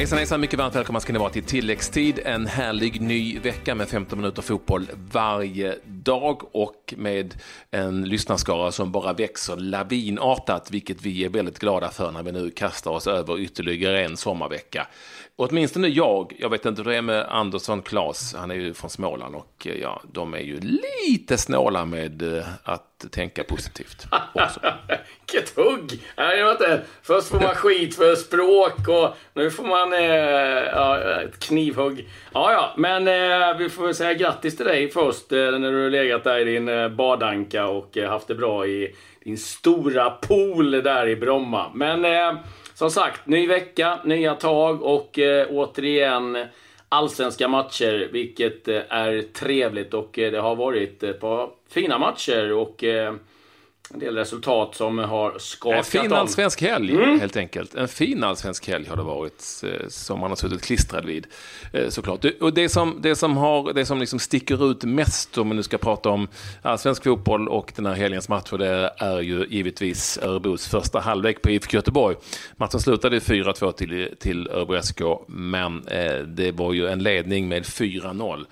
[0.00, 2.18] Hejsan hejsan, mycket varmt välkomna ska ni vara till tilläggstid.
[2.24, 5.74] En härlig ny vecka med 15 minuter fotboll varje
[6.04, 7.34] dag och med
[7.70, 12.50] en lyssnarskara som bara växer lavinartat, vilket vi är väldigt glada för när vi nu
[12.50, 14.86] kastar oss över ytterligare en sommarvecka.
[15.36, 18.90] Åtminstone jag, jag vet inte hur det är med Andersson Klas, han är ju från
[18.90, 24.60] Småland och eh, ja, de är ju lite snåla med eh, att tänka positivt också.
[25.32, 26.00] Vilket hugg!
[26.16, 26.80] Nej, inte.
[27.02, 30.00] Först får man skit för språk och nu får man eh,
[30.72, 32.08] ja, ett knivhugg.
[32.32, 35.89] Ja, ja, men eh, vi får väl säga grattis till dig först eh, när du
[35.90, 38.94] har legat där i din eh, badanka och eh, haft det bra i
[39.24, 41.70] din stora pool där i Bromma.
[41.74, 42.40] Men eh,
[42.74, 46.46] som sagt, ny vecka, nya tag och eh, återigen
[46.88, 52.52] allsvenska matcher, vilket eh, är trevligt och eh, det har varit ett par fina matcher
[52.52, 53.14] och eh,
[53.94, 56.18] en del resultat som har skakat En fin om.
[56.18, 57.20] allsvensk helg, mm.
[57.20, 57.74] helt enkelt.
[57.74, 61.26] En fin allsvensk helg har det varit, eh, som man har suttit klistrad vid,
[61.72, 62.24] eh, såklart.
[62.40, 65.62] Och det som, det som, har, det som liksom sticker ut mest, om man nu
[65.62, 66.28] ska prata om
[66.62, 71.50] allsvensk fotboll och den här helgens matcher, det är ju givetvis Örebros första halvlek på
[71.50, 72.16] IFK Göteborg.
[72.56, 77.62] Matchen slutade 4-2 till, till Örebro SK, men eh, det var ju en ledning med
[77.62, 78.44] 4-0 eh,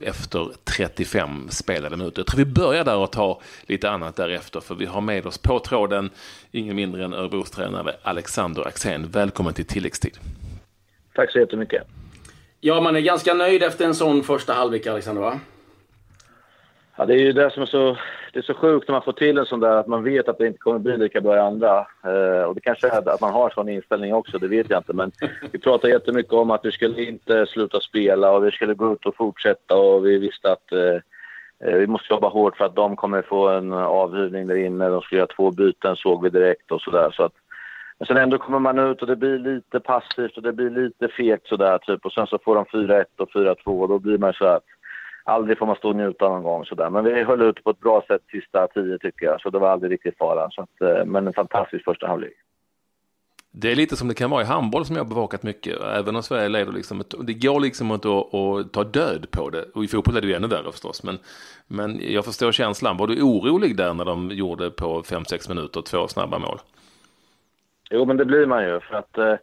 [0.00, 2.20] efter 35 spelade minuter.
[2.20, 5.38] Jag tror vi börjar där och tar lite annat därefter, för vi har med oss
[5.38, 6.10] på tråden
[6.50, 9.10] ingen mindre än Örebros tränare Alexander Axén.
[9.10, 10.18] Välkommen till tilläggstid.
[11.14, 11.82] Tack så jättemycket.
[12.60, 15.40] Ja, man är ganska nöjd efter en sån första halvlek, Alexander, va?
[17.00, 17.96] Ja, det är ju det som är så,
[18.32, 20.38] det är så sjukt när man får till en sån där att man vet att
[20.38, 21.86] det inte kommer bli lika bra i andra.
[22.04, 24.92] Eh, och det kanske är att man har sån inställning också, det vet jag inte.
[24.92, 25.12] Men
[25.52, 29.06] vi pratade jättemycket om att vi skulle inte sluta spela och vi skulle gå ut
[29.06, 31.00] och fortsätta och vi visste att eh,
[31.64, 34.46] eh, vi måste jobba hårt för att de kommer få en avhyvling.
[34.46, 34.88] där inne.
[34.88, 37.10] De skulle göra två byten såg vi direkt och sådär.
[37.10, 37.34] Så att,
[37.98, 41.08] men sen ändå kommer man ut och det blir lite passivt och det blir lite
[41.08, 42.06] fegt sådär typ.
[42.06, 44.60] Och sen så får de 4-1 och 4-2 och då blir man så här
[45.30, 46.90] aldrig får man stå och njuta någon gång sådär.
[46.90, 49.40] Men vi höll ut på ett bra sätt sista tio tycker jag.
[49.40, 50.50] Så det var aldrig riktigt fara.
[50.50, 52.32] Så att, eh, men en fantastisk första halvlek.
[53.52, 55.80] Det är lite som det kan vara i handboll som jag har bevakat mycket.
[55.80, 59.64] Även om Sverige leder liksom, det går liksom inte att, att ta död på det.
[59.74, 61.02] Och i fotboll är det ju ännu värre förstås.
[61.02, 61.18] Men,
[61.66, 62.96] men jag förstår känslan.
[62.96, 66.58] Var du orolig där när de gjorde på 5-6 minuter två snabba mål?
[67.90, 68.80] Jo, men det blir man ju.
[68.80, 69.34] För att eh,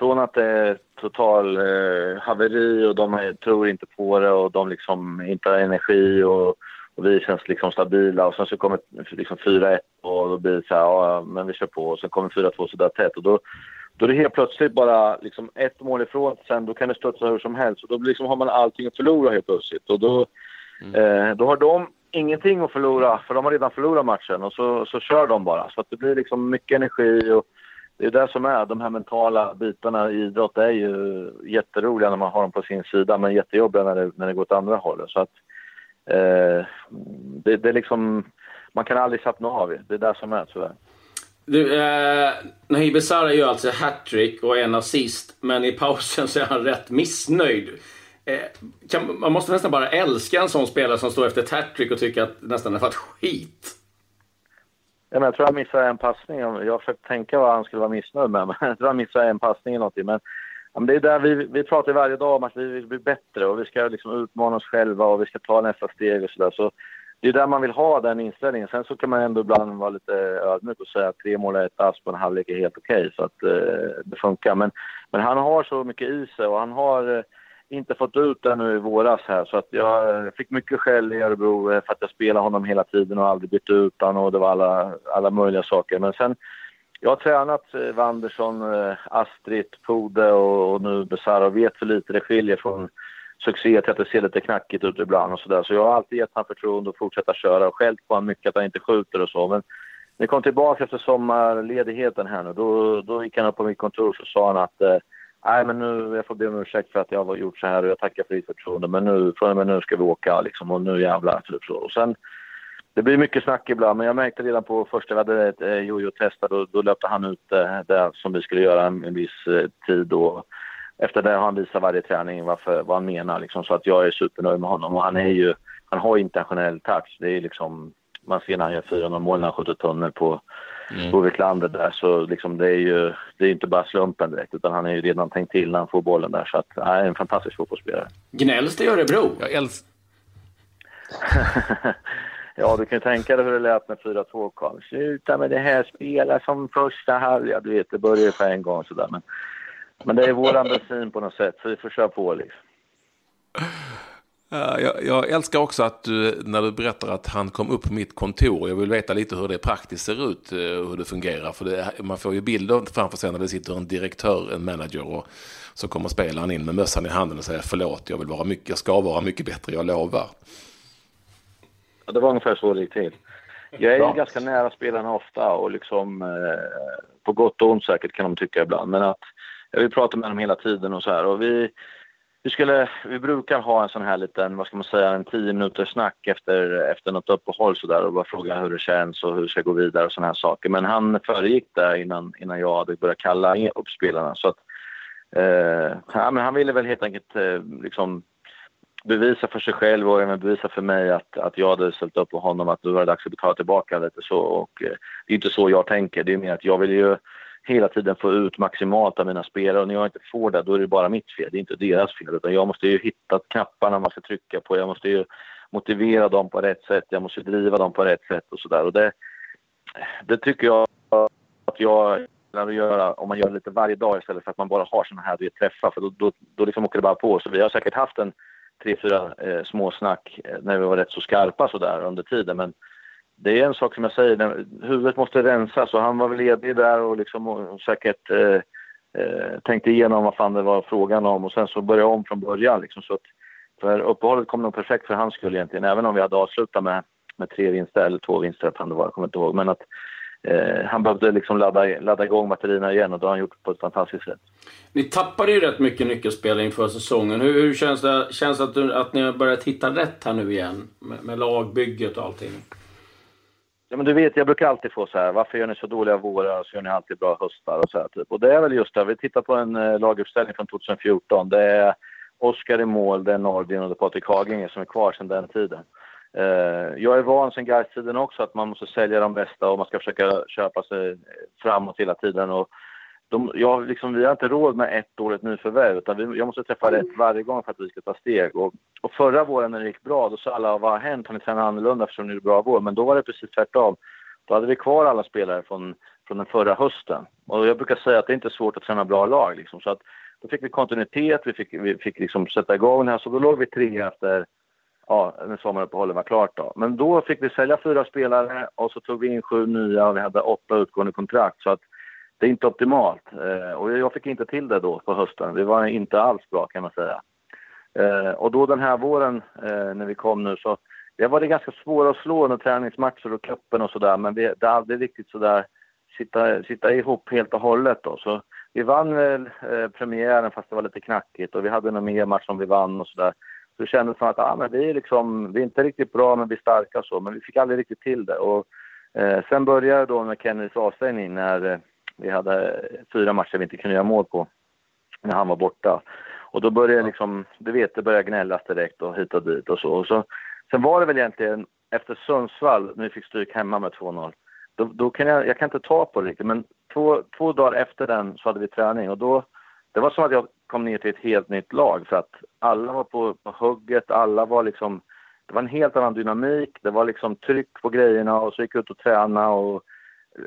[0.00, 4.68] från att det är total eh, haveri och de tror inte på det och de
[4.68, 6.48] liksom inte har energi och,
[6.94, 8.78] och vi känns liksom stabila och sen så kommer
[9.10, 11.84] liksom 4-1 och då blir det så här, ja men vi kör på.
[11.88, 13.38] Och sen kommer 4-2 sådär tätt och då
[13.96, 17.26] då är det helt plötsligt bara liksom ett mål ifrån sen då kan det studsa
[17.26, 17.82] hur som helst.
[17.82, 20.20] Och då liksom, har man allting att förlora helt plötsligt och då,
[20.94, 24.86] eh, då har de ingenting att förlora för de har redan förlorat matchen och så,
[24.86, 25.70] så kör de bara.
[25.70, 27.44] Så att det blir liksom mycket energi och
[28.00, 32.16] det är det som är, de här mentala bitarna i idrott är ju jätteroliga när
[32.16, 34.76] man har dem på sin sida men jättejobbiga när det, när det går åt andra
[34.76, 35.10] hållet.
[35.10, 35.30] Så att,
[36.10, 36.66] eh,
[37.44, 38.24] det, det är liksom,
[38.72, 40.72] man kan aldrig slappna av, det är det som är tyvärr.
[41.44, 42.32] Du, eh,
[42.68, 46.90] Nahib Besara gör alltså hattrick och en assist, men i pausen så är han rätt
[46.90, 47.68] missnöjd.
[48.24, 48.40] Eh,
[48.90, 51.98] kan, man måste nästan bara älska en sån spelare som står efter ett hattrick och
[51.98, 53.79] tycker att nästan det har varit skit.
[55.10, 56.38] Men jag tror jag missade en passning.
[56.38, 59.28] Jag har försökt tänka vad han skulle vara missnöjd med, men jag tror jag missade
[59.28, 60.06] en passning eller någonting.
[60.06, 60.20] Men,
[60.74, 63.46] men det är där vi, vi pratar varje dag om att vi vill bli bättre
[63.46, 66.50] och vi ska liksom utmana oss själva och vi ska ta nästa steg och sådär.
[66.50, 66.70] Så
[67.20, 68.68] det är där man vill ha den inställningen.
[68.68, 71.66] Sen så kan man ändå ibland vara lite ödmjuk och säga att tre mål är
[71.66, 74.54] ett ass på en halvlek är helt okej, så att eh, det funkar.
[74.54, 74.70] Men,
[75.10, 77.22] men han har så mycket i sig och han har eh,
[77.70, 81.22] inte fått ut den nu i våras här så att jag fick mycket skäll i
[81.22, 84.32] Örebro eh, för att jag spelade honom hela tiden och aldrig bytte ut honom och
[84.32, 85.98] det var alla, alla möjliga saker.
[85.98, 86.36] Men sen,
[87.00, 91.86] jag har tränat eh, Wanderson, eh, Astrid, Pode och, och nu Besara och vet hur
[91.86, 92.88] lite det skiljer från
[93.44, 95.62] succé till att det ser lite knackigt ut ibland och sådär.
[95.62, 98.48] Så jag har alltid gett honom förtroende att fortsätta köra och skällt på honom mycket
[98.48, 99.48] att han inte skjuter och så.
[99.48, 99.62] Men
[100.16, 103.78] när jag kom tillbaka efter sommarledigheten här nu, då, då gick han upp på mitt
[103.78, 104.96] kontor och sa han att eh,
[105.44, 107.82] Nej, men nu, jag får be om ursäkt för att jag har gjort så här
[107.82, 108.88] och jag tackar för ditt förtroende.
[108.88, 111.40] Men nu, från men nu ska vi åka liksom och nu jävlar.
[111.40, 111.74] Typ så.
[111.74, 112.14] Och sen,
[112.94, 115.78] det blir mycket snack ibland, men jag märkte redan på första vi hade ett eh,
[115.78, 119.46] jojo-test, då, då löpte han ut eh, det som vi skulle göra en, en viss
[119.46, 120.12] eh, tid.
[120.12, 120.44] Och
[120.98, 123.40] efter det har han visat varje träning varför, vad han menar.
[123.40, 124.96] Liksom, så att jag är supernöjd med honom.
[124.96, 125.54] Och han är ju,
[125.84, 127.16] han har internationell touch.
[127.20, 127.92] Det är liksom,
[128.22, 130.40] man ser när han gör 400 mål när han skjuter tunnel på
[130.90, 131.10] Mm.
[131.10, 134.72] på Wiklander där så liksom det är ju det är inte bara slumpen direkt utan
[134.72, 137.04] han är ju redan tänkt till när han får bollen där så att han är
[137.04, 138.08] en fantastisk fotbollsspelare.
[138.30, 139.36] Gnälls det i Örebro?
[139.40, 139.90] Jag älskar...
[142.56, 144.80] ja, du kan ju tänka dig hur det lät när 4-2 kom.
[144.88, 147.58] Sluta med det här, spela som första halvlek.
[147.62, 149.22] Du vet, det börjar ju på en gång sådär men
[150.04, 152.60] Men det är våran bensin på något sätt, så vi får köra på liksom.
[154.52, 158.14] Jag, jag, älskar också att du, när du berättar att han kom upp på mitt
[158.14, 161.52] kontor, jag vill veta lite hur det praktiskt ser ut, eh, hur det fungerar.
[161.52, 165.06] För det, man får ju bilder framför sig när det sitter en direktör, en manager,
[165.06, 165.26] och
[165.74, 168.68] så kommer spelaren in med mössan i handen och säger förlåt, jag, vill vara mycket,
[168.68, 170.26] jag ska vara mycket bättre, jag lovar.
[172.06, 173.14] Ja, det var ungefär så det gick till.
[173.70, 178.12] Jag är ju ganska nära spelarna ofta och liksom eh, på gott och ont säkert
[178.12, 178.90] kan de tycka ibland.
[178.90, 179.22] Men att
[179.70, 181.26] jag vill prata med dem hela tiden och så här.
[181.26, 181.70] Och vi,
[182.42, 185.52] vi, skulle, vi brukar ha en sån här liten, vad ska man säga, en tio
[185.52, 189.34] minuters snack efter, efter något uppehåll så där och bara fråga hur det känns och
[189.34, 190.68] hur det ska gå vidare och såna här saker.
[190.68, 194.34] Men han föregick det innan, innan jag hade börjat kalla upp spelarna.
[194.34, 194.56] Så att,
[195.36, 198.22] eh, ja, men han ville väl helt enkelt eh, liksom
[199.04, 202.30] bevisa för sig själv och även bevisa för mig att, att jag hade ställt upp
[202.30, 204.38] på honom att nu var det dags att betala tillbaka lite så.
[204.38, 204.92] Och, eh,
[205.26, 206.24] det är inte så jag tänker.
[206.24, 207.16] Det är mer att jag vill ju
[207.62, 210.74] hela tiden få ut maximalt av mina spelare och när jag inte får det då
[210.74, 211.48] är det bara mitt fel.
[211.52, 214.76] Det är inte deras fel utan jag måste ju hitta knapparna man ska trycka på.
[214.76, 215.24] Jag måste ju
[215.70, 217.04] motivera dem på rätt sätt.
[217.08, 218.84] Jag måste driva dem på rätt sätt och sådär.
[218.84, 219.12] Och det,
[220.24, 220.86] det tycker jag
[221.64, 222.18] att jag
[222.52, 224.86] gillar att göra om man gör det lite varje dag istället för att man bara
[224.90, 227.40] har sådana här träffar för då, då, då liksom åker det bara på.
[227.40, 228.32] Så vi har säkert haft en
[228.82, 232.56] tre, fyra eh, småsnack eh, när vi var rätt så skarpa sådär under tiden.
[232.56, 232.72] Men
[233.42, 236.38] det är en sak som jag säger, den, huvudet måste rensas och han var väl
[236.38, 238.60] ledig där och, liksom, och säkert eh,
[239.22, 242.24] eh, tänkte igenom vad fan det var frågan om och sen så började jag om
[242.24, 242.80] från början.
[242.80, 243.20] Liksom, så att,
[243.80, 247.04] för uppehållet kom nog perfekt för hans skull egentligen, även om vi hade avslutat med,
[247.36, 249.54] med tre vinster eller två vinster, det var, jag kommer inte ihåg.
[249.54, 249.82] Men att
[250.42, 253.70] eh, han behövde liksom ladda, ladda igång batterierna igen och det har han gjort på
[253.70, 254.40] ett fantastiskt sätt.
[254.92, 257.40] Ni tappade ju rätt mycket nyckelspelare inför säsongen.
[257.40, 260.52] Hur, hur känns det känns att, du, att ni har börjat hitta rätt här nu
[260.52, 262.50] igen med, med lagbygget och allting?
[263.92, 266.16] Ja, men du vet, jag brukar alltid få så här, varför gör ni så dåliga
[266.16, 268.32] vårar och så gör ni alltid bra höstar och så här typ.
[268.32, 271.48] Och det är väl just det, vi tittar på en eh, laguppställning från 2014.
[271.48, 271.94] Det är
[272.38, 275.28] Oskar i mål, det är Nordin och det är Patrik Haginge som är kvar sedan
[275.28, 275.80] den tiden.
[276.36, 279.86] Eh, jag är van sedan Gais-tiden också att man måste sälja de bästa och man
[279.86, 281.16] ska försöka köpa sig
[281.62, 282.50] framåt hela tiden.
[282.50, 282.68] Och
[283.30, 286.64] de, jag, liksom, vi har inte råd med ett dåligt nyförvärv utan vi, jag måste
[286.64, 288.56] träffa rätt varje gång för att vi ska ta steg.
[288.56, 291.26] Och, och förra våren när det gick bra då sa alla vad har hänt?
[291.26, 292.80] Har ni tränat annorlunda eftersom ni gjorde bra vår?
[292.80, 293.96] Men då var det precis tvärtom.
[294.44, 295.94] Då hade vi kvar alla spelare från,
[296.26, 297.26] från den förra hösten.
[297.46, 299.56] Och jag brukar säga att det är inte svårt att träna bra lag.
[299.56, 299.80] Liksom.
[299.80, 300.00] Så att,
[300.42, 303.18] då fick vi kontinuitet, vi fick, vi fick liksom sätta igång det här.
[303.18, 304.46] Så då låg vi tre efter
[305.06, 306.56] ja, när sommaruppehållet var klart.
[306.56, 306.72] Då.
[306.76, 310.16] Men då fick vi sälja fyra spelare och så tog vi in sju nya och
[310.16, 311.62] vi hade åtta utgående kontrakt.
[311.62, 311.80] Så att
[312.40, 313.32] det är inte optimalt.
[313.32, 315.54] Eh, och jag fick inte till det då på hösten.
[315.54, 317.22] Det var inte alls bra kan man säga.
[317.98, 320.76] Eh, och då den här våren eh, när vi kom nu så
[321.16, 324.16] det var det ganska svårt att slå under träningsmatcher och cupen och sådär.
[324.16, 325.66] Men vi, det är aldrig riktigt sådär
[326.16, 328.16] sitta, sitta ihop helt och hållet då.
[328.16, 328.42] Så
[328.72, 332.26] vi vann väl eh, premiären fast det var lite knackigt och vi hade någon mer
[332.26, 333.32] match som vi vann och sådär.
[333.76, 336.36] Så det kändes som att ah, men vi, är liksom, vi är inte riktigt bra
[336.36, 337.20] men vi är starka och så.
[337.20, 338.36] Men vi fick aldrig riktigt till det.
[338.36, 338.66] Och,
[339.14, 341.78] eh, sen började då med Kennedys avstängning när eh,
[342.20, 344.46] vi hade fyra matcher vi inte kunde göra mål på
[345.22, 346.02] när han var borta.
[346.52, 349.78] Och då började liksom, du vet, det började gnällas direkt och hit och dit och
[349.78, 349.92] så.
[349.92, 350.24] Och så
[350.70, 354.32] sen var det väl egentligen efter Sundsvall, när vi fick stryk hemma med 2-0,
[354.74, 357.80] då, då kan jag, jag kan inte ta på det riktigt, men två, två dagar
[357.80, 359.44] efter den så hade vi träning och då,
[359.92, 362.92] det var som att jag kom ner till ett helt nytt lag för att alla
[362.92, 365.00] var på, på hugget, alla var liksom,
[365.46, 368.74] det var en helt annan dynamik, det var liksom tryck på grejerna och så gick
[368.74, 369.82] jag ut och tränade och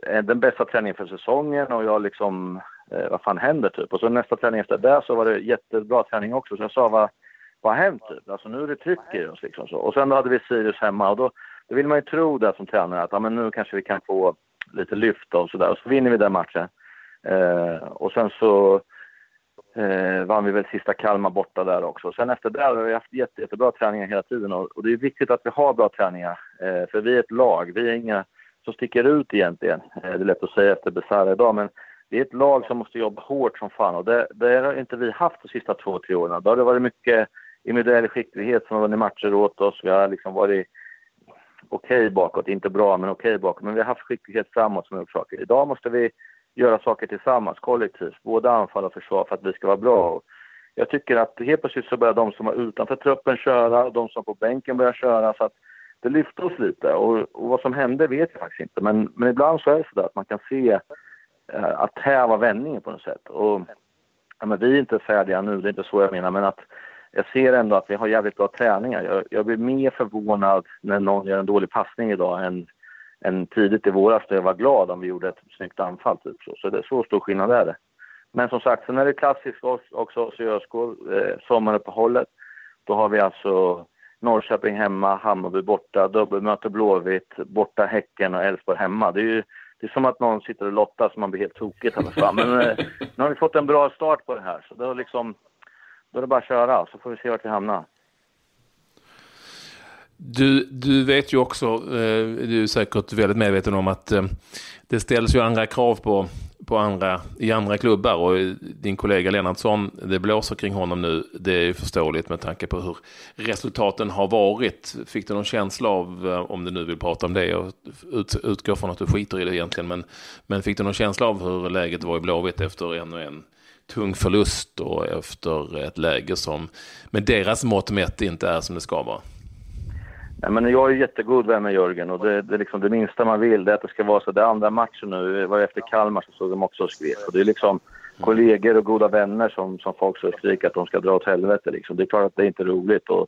[0.08, 2.62] Eh, den bästa träningen för säsongen och jag liksom,
[2.92, 3.94] eh, vad fan händer typ?
[3.94, 6.58] Och så nästa träning efter det så var det jättebra träning också.
[6.58, 7.10] Så jag sa, vad,
[7.62, 8.30] vad har hänt typ?
[8.30, 9.78] Alltså nu är det tryck i oss liksom så.
[9.78, 11.32] Och sen då hade vi Sirius hemma och då,
[11.68, 14.02] då vill man ju tro det som tränare att ja, men nu kanske vi kan
[14.08, 14.36] få
[14.74, 15.70] lite lyft och sådär.
[15.70, 16.68] Och så vinner vi den matchen.
[17.28, 18.82] Eh, och sen så
[19.76, 22.12] eh, vann vi väl sista Kalmar borta där också.
[22.12, 24.98] Sen efter det har vi haft jätte, jättebra träningar hela tiden och, och det är
[24.98, 26.40] viktigt att vi har bra träningar.
[26.60, 28.26] Eh, för vi är ett lag, vi är inga
[28.64, 29.82] som sticker ut egentligen.
[29.96, 31.70] Eh, det är lätt att säga efter Besara idag, men
[32.10, 34.96] det är ett lag som måste jobba hårt som fan och det, det har inte
[34.96, 36.44] vi haft de sista två, tre åren.
[36.44, 37.30] Då har det varit mycket
[37.64, 39.80] individuell skicklighet som har vunnit matcher åt oss.
[39.84, 40.68] Vi har liksom varit
[41.70, 43.64] okej okay bakåt, inte bra men okej okay bakåt.
[43.64, 45.42] Men vi har haft skicklighet framåt som har gjort saker.
[45.42, 46.12] Idag måste vi
[46.56, 50.10] göra saker tillsammans, kollektivt, både anfall och försvar för att vi ska vara bra.
[50.10, 50.24] Och
[50.76, 54.10] jag tycker att helt plötsligt så börjar de som är utanför truppen köra och de
[54.10, 55.34] som är på bänken börjar köra.
[55.34, 55.54] Så att
[56.04, 58.82] det lyfte oss lite och, och, vad som hände vet jag faktiskt inte.
[58.82, 60.80] Men, men ibland så är det så där att man kan se
[61.54, 63.28] eh, att här var vändningen på något sätt.
[63.30, 63.62] Och,
[64.40, 66.60] ja, men vi är inte färdiga nu, det är inte så jag menar, men att
[67.12, 69.04] jag ser ändå att vi har jävligt bra träningar.
[69.04, 72.68] Jag, jag blir mer förvånad när någon gör en dålig passning idag än,
[73.26, 76.18] än tidigt i våras då jag var glad om vi gjorde ett snyggt anfall.
[76.18, 76.54] Typ så.
[76.58, 77.76] så det, så stor skillnad är det.
[78.32, 80.74] Men som sagt, sen är det klassiskt också hos ÖSK,
[81.12, 82.28] eh, sommaruppehållet.
[82.84, 83.86] Då har vi alltså
[84.24, 89.12] Norrköping hemma, Hammarby borta, dubbelmöte Blåvitt, borta Häcken och Elfsborg hemma.
[89.12, 89.44] Det är ju
[89.80, 91.92] det är som att någon sitter och lottar så man blir helt tokig
[92.34, 92.78] Men eh,
[93.16, 95.36] nu har vi fått en bra start på det här, så då, liksom,
[96.12, 97.86] då är det bara att köra, så får vi se vart vi hamnar.
[100.18, 104.24] Du, du vet ju också, eh, du är säkert väldigt medveten om att eh,
[104.88, 106.26] det ställs ju andra krav på,
[106.66, 111.24] på andra, i andra klubbar och din kollega Lennartsson, det blåser kring honom nu.
[111.40, 112.98] Det är ju förståeligt med tanke på hur
[113.36, 114.96] resultaten har varit.
[115.06, 117.72] Fick du någon känsla av, eh, om du nu vill prata om det, jag
[118.12, 120.04] ut, utgår från att du skiter i det egentligen, men,
[120.48, 123.44] men fick du någon känsla av hur läget var i Blåvitt efter en och en
[123.94, 126.70] tung förlust och efter ett läge som
[127.10, 129.22] med deras mått mätt inte är som det ska vara?
[130.44, 133.40] Nej, men jag är jättegod vän med Jörgen och det, det, liksom, det minsta man
[133.40, 134.32] vill är att det ska vara så.
[134.32, 137.28] Det andra matchen nu, var efter Kalmar så såg de också och skrek.
[137.28, 137.80] Och det är liksom
[138.20, 141.72] kollegor och goda vänner som, som folk så skriker att de ska dra åt helvete.
[141.72, 141.96] Liksom.
[141.96, 143.10] Det är klart att det är inte är roligt.
[143.10, 143.28] Och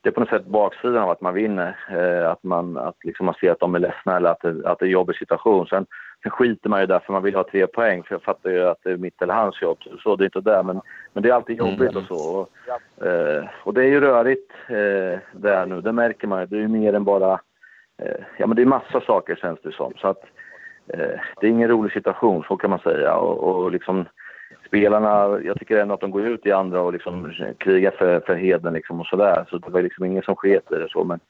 [0.00, 1.76] det är på något sätt baksidan av att man vinner.
[1.90, 4.78] Eh, att man, att liksom man ser att de är ledsna eller att det, att
[4.78, 5.66] det är en jobbig situation.
[5.66, 5.86] Sen,
[6.26, 8.02] sen skiter man ju där för man vill ha tre poäng.
[8.02, 9.78] För jag fattar ju att det är mitt eller hans jobb.
[10.02, 10.62] Så det är inte där.
[10.62, 10.80] Men,
[11.12, 11.96] men det är alltid jobbigt mm.
[11.96, 12.36] och så.
[12.40, 15.80] Och, eh, och det är ju rörigt eh, där nu.
[15.80, 16.46] Det märker man ju.
[16.46, 17.32] Det är ju mer än bara...
[18.02, 19.92] Eh, ja men det är massa saker känns det som.
[19.96, 20.22] Så att
[21.40, 23.14] det är ingen rolig situation, så kan man säga.
[23.14, 24.04] Och, och liksom
[24.66, 28.34] spelarna, jag tycker ändå att de går ut i andra och liksom krigar för, för
[28.34, 29.44] heden liksom och sådär.
[29.50, 31.04] Så det var liksom ingen som sket i det så.
[31.04, 31.20] Men,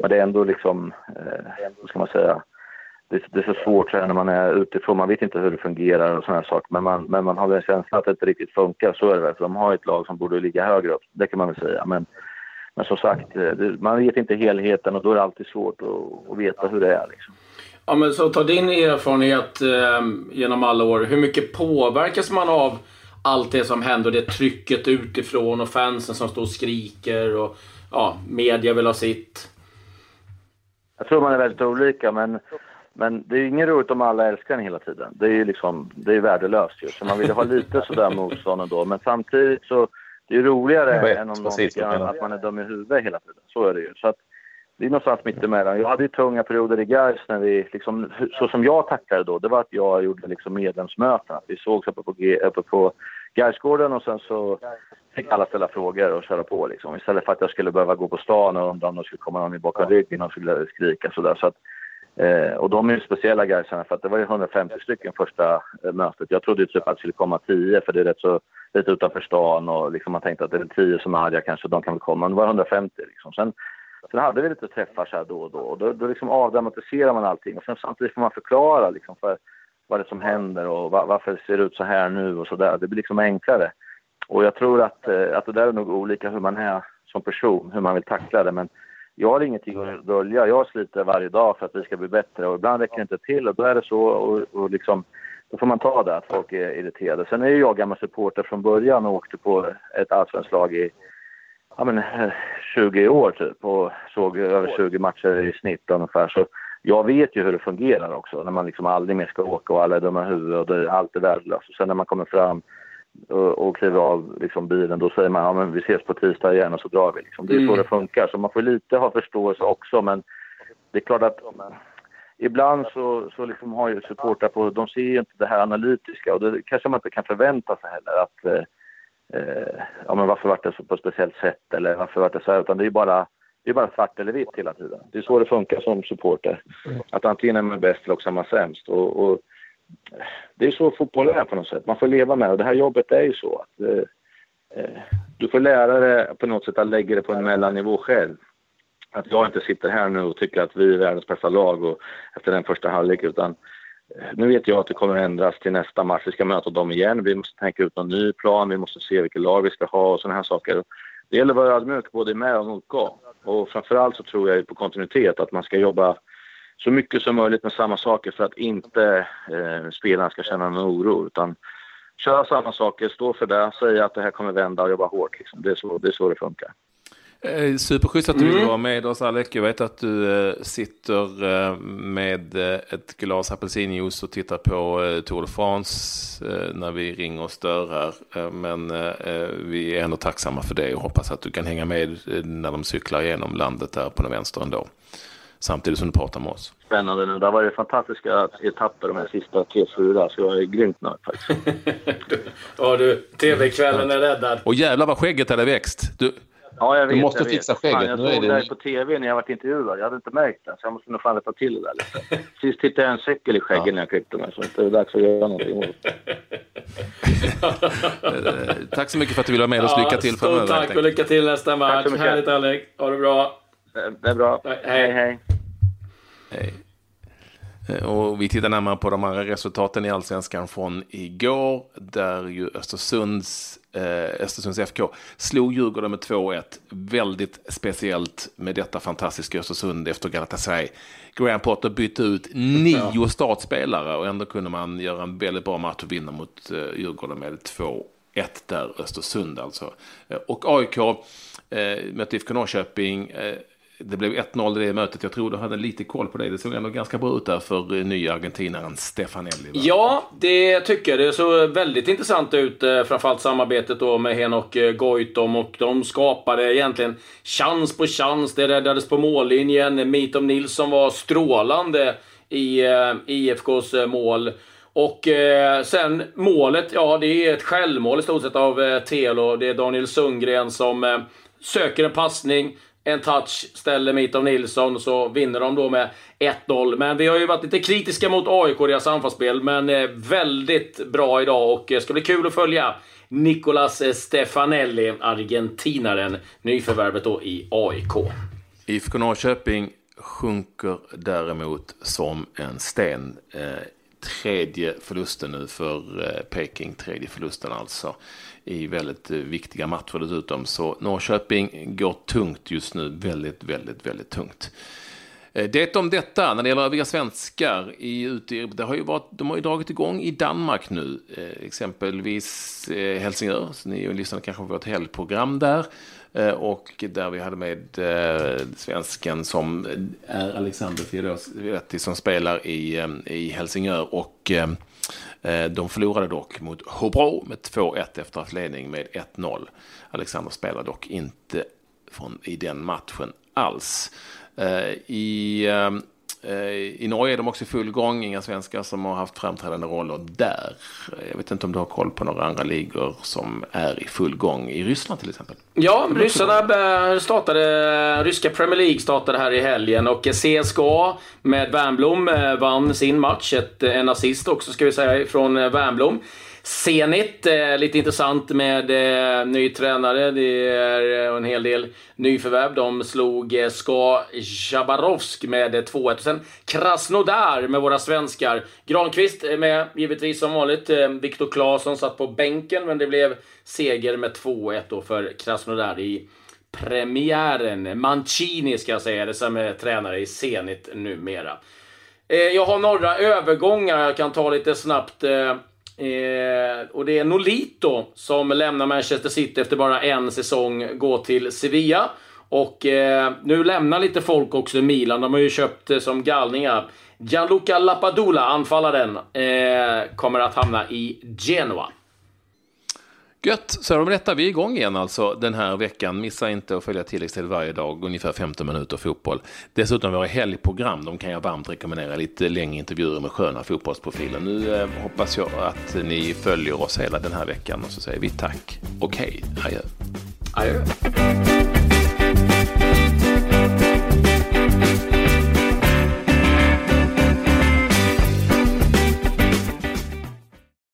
[0.00, 2.42] men det är ändå liksom, eh, vad ska man säga,
[3.12, 4.96] det, är så svårt så här när man är utifrån.
[4.96, 6.66] Man vet inte hur det fungerar och sådana saker.
[6.70, 8.92] Men man, men man har en känsla att det inte riktigt funkar.
[8.92, 9.34] Så är det väl.
[9.34, 11.02] För de har ett lag som borde ligga högre upp.
[11.12, 11.84] Det kan man väl säga.
[11.86, 12.06] Men,
[12.74, 15.82] men som sagt, eh, det, man vet inte helheten och då är det alltid svårt
[15.82, 17.06] att, att veta hur det är.
[17.10, 17.34] Liksom.
[17.86, 21.04] Ja, men så ta din erfarenhet eh, genom alla år.
[21.04, 22.78] Hur mycket påverkas man av
[23.24, 24.10] allt det som händer?
[24.10, 27.56] Det trycket utifrån och fansen som står och skriker och
[27.90, 29.48] ja, media vill ha sitt.
[30.98, 32.40] Jag tror man är väldigt olika, men,
[32.92, 35.12] men det är ingen roligt om alla älskar en hela tiden.
[35.12, 36.88] Det är ju liksom, det är värdelöst ju.
[36.88, 38.84] Så man vill ha lite sådär motstånd ändå.
[38.84, 39.88] Men samtidigt så,
[40.28, 43.42] det är roligare än om någon tycker att man är dum i huvudet hela tiden.
[43.46, 43.92] Så är det ju.
[43.96, 44.16] Så att,
[44.76, 45.80] det är någonstans mittemellan.
[45.80, 49.38] Jag hade ju tunga perioder i Gais när vi, liksom, så som jag tackade då,
[49.38, 51.36] det var att jag gjorde liksom medlemsmöten.
[51.46, 52.92] Vi sågs uppe på, uppe på
[53.34, 54.58] Gaisgården och sen så
[55.14, 56.96] fick alla ställa frågor och köra på liksom.
[56.96, 59.40] Istället för att jag skulle behöva gå på stan och undra om de skulle komma
[59.40, 61.34] någon i bakom ryggen och skulle skrika sådär.
[61.34, 61.54] Så att,
[62.16, 65.54] eh, och de är ju speciella Gaisarna för att det var ju 150 stycken första
[65.54, 66.30] eh, mötet.
[66.30, 68.40] Jag trodde ju typ att det skulle komma 10 för det är rätt så
[68.74, 71.68] lite utanför stan och liksom man tänkte att det är 10 som är jag kanske,
[71.68, 72.28] de kan väl komma.
[72.28, 73.32] Men det var 150 liksom.
[73.32, 73.52] Sen
[74.10, 77.12] Sen hade vi lite träffar så här då och då och då, då liksom avdramatiserar
[77.12, 79.38] man allting och sen samtidigt får man förklara liksom för
[79.86, 82.46] vad det är som händer och va, varför det ser ut så här nu och
[82.46, 82.78] så där.
[82.78, 83.72] Det blir liksom enklare.
[84.28, 87.22] Och jag tror att, eh, att det där är nog olika hur man är som
[87.22, 88.52] person, hur man vill tackla det.
[88.52, 88.68] Men
[89.22, 90.46] jag har ingenting att dölja.
[90.46, 93.18] Jag sliter varje dag för att vi ska bli bättre och ibland räcker det inte
[93.18, 95.04] till och då är det så och, och liksom
[95.50, 97.24] då får man ta det att folk är irriterade.
[97.30, 99.66] Sen är ju jag gammal supporter från början och åkte på
[100.00, 100.90] ett allsvenskt lag i
[101.76, 102.02] ja, men,
[102.74, 106.28] 20 år typ och såg över 20 matcher i snitt ungefär.
[106.28, 106.46] Så
[106.82, 109.82] jag vet ju hur det fungerar också när man liksom aldrig mer ska åka och
[109.82, 111.76] alla är dumma huvud och det, allt är värdelöst.
[111.76, 112.62] Sen när man kommer fram
[113.28, 116.74] och, kliver av liksom bilen då säger man ja men vi ses på tisdag igen
[116.74, 117.22] och så drar vi.
[117.22, 117.46] Liksom.
[117.46, 117.68] Det är mm.
[117.68, 118.28] så det funkar.
[118.28, 120.22] Så man får lite ha förståelse också men
[120.90, 121.40] det är klart att
[122.38, 126.34] ibland så, så liksom har ju supportrar på, de ser ju inte det här analytiska
[126.34, 128.64] och det kanske man inte kan förvänta sig heller att eh,
[129.40, 132.44] eh, ja men varför vart det så på ett speciellt sätt eller varför vart det
[132.44, 133.26] så här, utan det är bara
[133.64, 135.00] det är bara svart eller vitt hela tiden.
[135.12, 136.62] Det är så det funkar som supporter.
[136.86, 137.02] Mm.
[137.10, 138.88] Att antingen är man bäst eller också är man sämst.
[138.88, 139.38] Och, och,
[140.54, 141.86] det är så fotboll är på något sätt.
[141.86, 142.56] Man får leva med det.
[142.56, 144.04] Det här jobbet är ju så att eh,
[144.74, 145.00] eh,
[145.38, 148.36] du får lära dig på något sätt att lägga det på en mellannivå själv.
[149.10, 151.98] Att jag inte sitter här nu och tycker att vi är världens bästa lag och
[152.36, 153.54] efter den första halvlek utan
[154.16, 156.22] eh, nu vet jag att det kommer att ändras till nästa match.
[156.26, 157.24] Vi ska möta dem igen.
[157.24, 158.68] Vi måste tänka ut någon ny plan.
[158.68, 160.84] Vi måste se vilket lag vi ska ha och sådana här saker.
[161.30, 163.18] Det gäller att vara ödmjuk både med och motgång.
[163.44, 166.16] Och framförallt så tror jag på kontinuitet, att man ska jobba
[166.84, 170.84] så mycket som möjligt med samma saker för att inte eh, spelarna ska känna någon
[170.84, 171.26] oro.
[171.26, 171.56] Utan
[172.16, 175.38] köra samma saker, stå för det, säga att det här kommer vända och jobba hårt.
[175.38, 175.62] Liksom.
[175.62, 176.72] Det, är så, det är så det funkar.
[177.44, 178.66] Eh, superschysst att du vill mm.
[178.66, 179.48] vara med oss Alec.
[179.52, 185.42] Jag vet att du eh, sitter eh, med ett glas apelsinjuice och tittar på Tour
[185.42, 188.50] de France när vi ringer och stör här.
[188.50, 188.88] Men
[189.70, 192.84] vi är ändå tacksamma för det och hoppas att du kan hänga med när de
[192.84, 194.86] cyklar igenom landet där på den vänster ändå.
[195.62, 196.72] Samtidigt som du pratar med oss.
[196.86, 197.38] Spännande nu.
[197.38, 200.28] Det har varit fantastiska etapper de här sista tre, fyra.
[200.28, 201.68] Så jag är grymt nöjd faktiskt.
[202.78, 204.60] ja du, TV-kvällen är räddad.
[204.64, 206.18] Och jävlar vad skägget hade växt.
[206.18, 206.32] Du,
[206.78, 207.16] Ja, jag vet.
[207.16, 207.80] Du måste jag fixa vet.
[207.80, 207.98] skägget.
[207.98, 209.98] Fan, jag Nu såg det- här på tv när jag varit intervjuad.
[209.98, 212.42] Jag hade inte märkt det, så jag måste nog fan rätta till det där lite.
[212.60, 215.14] Sist hittade jag en cykel i skägget när jag klippte mig, så det är dags
[215.14, 215.84] att göra någonting åt
[218.22, 219.96] eh, tack så mycket för att du ville vara med oss.
[219.98, 220.66] Lycka till Stort framöver.
[220.66, 222.04] tack helt och lycka till nästa Tack match.
[222.04, 222.26] så mycket.
[222.26, 222.82] Härligt Alec.
[222.98, 223.61] Ha det bra.
[223.92, 224.60] Det- är bra.
[224.64, 225.12] Hej.
[225.12, 225.38] hej.
[226.50, 226.74] hej.
[227.88, 232.70] Eh, Och vi tittar närmare på de här resultaten i Allsvenskan från igår, där ju
[232.74, 236.62] Östersunds, eh, Östersunds FK slog Djurgården med 2-1.
[236.90, 240.88] Väldigt speciellt med detta fantastiska Östersund efter Galatasaray.
[241.36, 246.02] Graham Potter bytte ut nio startspelare och ändå kunde man göra en väldigt bra match
[246.02, 248.02] och vinna mot eh, Djurgården med 2-1
[248.66, 249.94] där, Östersund alltså.
[250.28, 250.98] Eh, Och AIK
[251.70, 253.30] eh, mötte IFK Norrköping.
[253.30, 253.56] Eh,
[254.04, 255.22] det blev 1-0 i det mötet.
[255.22, 256.48] Jag tror du hade lite koll på det.
[256.48, 259.68] Det såg ändå ganska bra ut där för eh, nya argentinaren Stefanelli.
[259.72, 259.80] va?
[259.82, 261.20] Ja, det tycker jag.
[261.20, 262.82] Det såg väldigt intressant ut.
[262.82, 268.54] Eh, framförallt samarbetet då med Henok eh, Goitom och de skapade egentligen chans på chans.
[268.54, 270.10] Det räddades på mållinjen.
[270.10, 272.14] Mitom Nilsson var strålande
[272.48, 272.82] i
[273.26, 274.52] IFKs mål.
[274.92, 279.56] Och eh, sen målet, ja det är ett självmål i stort sett av eh, Telo.
[279.56, 281.18] Det är Daniel Sundgren som eh,
[281.60, 286.96] söker en passning, en touch, ställer Mitov Nilsson så vinner de då med 1-0.
[286.96, 291.12] Men vi har ju varit lite kritiska mot AIK och deras anfallsspel, men eh, väldigt
[291.12, 292.94] bra idag och det ska bli kul att följa
[293.28, 298.32] Nicolas Stefanelli, argentinaren, nyförvärvet då i AIK.
[298.86, 303.36] IFK Norrköping sjunker däremot som en sten.
[303.50, 303.60] Eh,
[304.22, 308.16] Tredje förlusten nu för eh, Peking, tredje förlusten alltså.
[308.64, 310.66] I väldigt eh, viktiga matcher dessutom.
[310.66, 314.70] Så Norrköping går tungt just nu, väldigt, väldigt, väldigt tungt.
[315.52, 319.02] Eh, det om detta, när det gäller övriga svenskar i, ute i, det har ju
[319.02, 321.20] varit, de har ju dragit igång i Danmark nu,
[321.60, 322.88] exempelvis
[323.20, 325.86] Helsingör, så ni lyssnade kanske på vårt helgprogram där,
[326.34, 329.86] Eh, och där vi hade med eh, svensken som
[330.26, 334.52] är Alexander Theodoretti som spelar i, eh, i Helsingör, och
[335.70, 339.68] de förlorade dock mot Hobro med 2-1 efter att ha haft ledning med 1-0.
[340.10, 341.64] Alexander spelar dock inte
[342.10, 344.10] från, i den matchen alls.
[345.06, 345.66] I,
[346.98, 350.20] i Norge är de också i full gång, inga svenskar som har haft framträdande roller
[350.36, 350.76] där.
[351.30, 354.36] Jag vet inte om du har koll på några andra ligor som är i full
[354.36, 355.56] gång, i Ryssland till exempel.
[355.74, 356.58] Ja, ryssarna
[357.12, 362.94] eh, startade, ryska Premier League startade här i helgen och CSKA med Wernbloom eh, vann
[362.94, 363.52] sin match.
[363.52, 366.20] Ett, en assist också ska vi säga från eh, Wernbloom.
[366.62, 370.30] Zenit, eh, lite intressant med eh, ny tränare.
[370.30, 372.74] Det är eh, en hel del nyförvärv.
[372.74, 374.24] De slog eh, Ska
[374.72, 376.12] Jabarovsk med eh, 2-1.
[376.12, 378.64] Och sen Krasnodar med våra svenskar.
[378.86, 380.90] Granqvist är med, givetvis som vanligt.
[380.90, 386.00] Eh, Viktor Claesson satt på bänken, men det blev seger med 2-1 då för Krasnodar
[386.00, 386.28] i
[386.70, 388.00] premiären.
[388.00, 391.58] Mancini ska jag säga, det som är tränare i Zenit numera.
[392.28, 395.24] Eh, jag har några övergångar jag kan ta lite snabbt.
[395.24, 395.56] Eh,
[395.96, 401.52] Eh, och det är Nolito som lämnar Manchester City efter bara en säsong, går till
[401.52, 402.10] Sevilla.
[402.48, 405.20] Och eh, nu lämnar lite folk också Milan.
[405.20, 406.90] De har ju köpt eh, som galningar.
[407.18, 411.88] Gianluca Lapadula, anfallaren, eh, kommer att hamna i Genoa.
[413.46, 414.34] Gött, så de det detta.
[414.34, 416.20] Vi är igång igen alltså den här veckan.
[416.20, 419.40] Missa inte att följa tilläggstid varje dag, ungefär 15 minuter fotboll.
[419.74, 422.16] Dessutom våra helgprogram, de kan jag varmt rekommendera.
[422.16, 424.40] Lite längre intervjuer med sköna fotbollsprofiler.
[424.40, 428.20] Nu eh, hoppas jag att ni följer oss hela den här veckan och så säger
[428.20, 429.80] vi tack och hej, adjö.
[430.52, 431.61] Adjö.